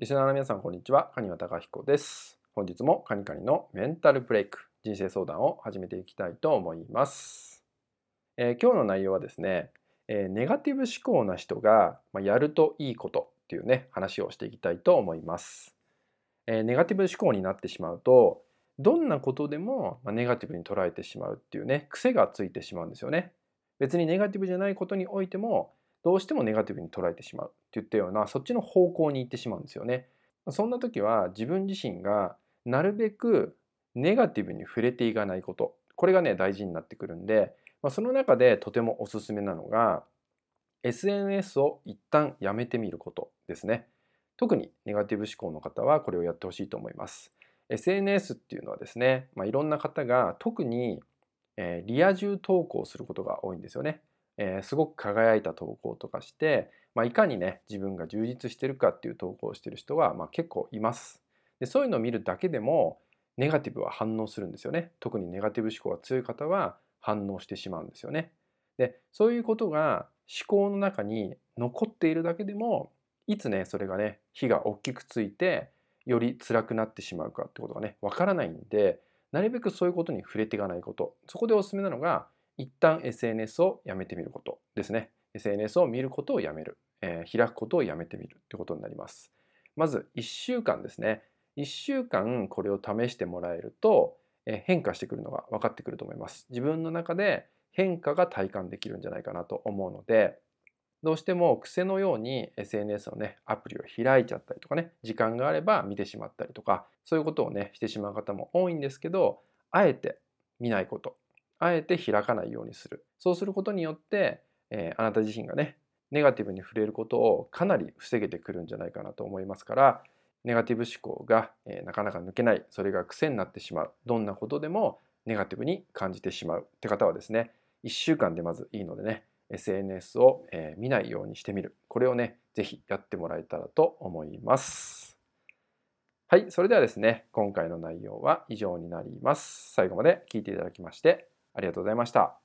[0.00, 1.10] リスナーの皆さん、こんにちは。
[1.14, 2.38] カニワタカヒコです。
[2.54, 7.62] 本日もカニカニのメンタルブレイク、人生相談を始めていきたいと思います。
[8.38, 9.68] えー、今日の内容はですね、
[10.08, 15.76] えー、ネガティブ思考な人が、まあ、やるといいことっていうね、話をしていきたいと思います。
[16.46, 18.40] えー、ネガティブ思考になってしまうと、
[18.78, 23.32] どんなことでもネガティブに捉えてしまうっていうね、癖がついてしまうんですよね。
[23.78, 30.08] 別にネガティブじゃないことにおいても、どうしてもネガティブに捉えてしまうっていったようなそっちの方向に行ってしまうんですよね。
[30.50, 33.56] そんな時は自分自身がなるべく
[33.94, 37.52] ネガティブに触れていかないことこれがね大事になってくるんで、
[37.82, 40.04] まあ、その中でとてもおすすめなのが
[40.82, 43.86] SNS を一旦やめてみることですね。
[44.38, 47.30] 特にネガティブ思考の方はこれをやってほしいと思います。
[47.68, 51.02] SNS っていうのはですね、まあ、いろんな方が特に、
[51.58, 54.00] えー、リア充投稿することが多いんですよね。
[54.42, 61.20] えー、すごく輝いた投稿とかして、まあ、いかにね自分が充実してるかっていう投稿をしてる人は、まあ、結構います。
[61.60, 63.00] でそういうのを見るだけでも
[63.36, 64.92] ネガティブは反応するんですよね。
[64.98, 68.32] 特にネガティブ思考が強い方は反応してしまうんですよね。
[68.78, 72.92] でそういうことが思考の中に残っているだけでも
[73.26, 75.68] いつねそれがね火が大きくついて
[76.06, 79.00] より辛くなってしまうかってことがねわからないんで
[79.32, 82.26] なるべくそういうことに触れていかないことそこでおすすめなのが
[82.60, 85.10] 一旦 SNS をやめてみることですね。
[85.32, 89.32] SNS を見ることをやめる、えー、開くことをやめてみるということになります。
[89.76, 91.22] まず1週間ですね。
[91.56, 96.46] 1週間これを試してもらえると、えー、変化してくるのが分かってくると思います。
[96.50, 100.38] 自分の中で変化が体感できるんじゃないかなと思うので、
[101.02, 110.18] どうしても癖のように SNS のね、アプリを開いちゃったりとかね、時間があれば見てしまったりとか、そういうことをね、してしまう方も多いんですけど、あえて
[110.58, 111.16] 見ないこと、
[111.60, 113.04] あえて開かないようにする。
[113.18, 115.76] そうすることによって、えー、あなた自身がね、
[116.10, 120.02] ネガティブに触れることをかなり防げてくるんじゃないかなと思いますから、
[120.42, 127.52] ネガティブ思考が、えー、なかなか抜けない、それが癖になってしまう、どんなことでもネガティブに感じてしまうって方はですね、
[127.84, 131.76] 1週間でまずいいのでね、SNS を、えー、見ないようにしてみる。
[131.88, 135.18] これをね、ぜひやってもらえたらと思います。
[136.28, 139.72] はい、それではですね、今回の内容は以上になります。
[139.74, 142.40] 最後まで聞いていただきましてありがとうございました。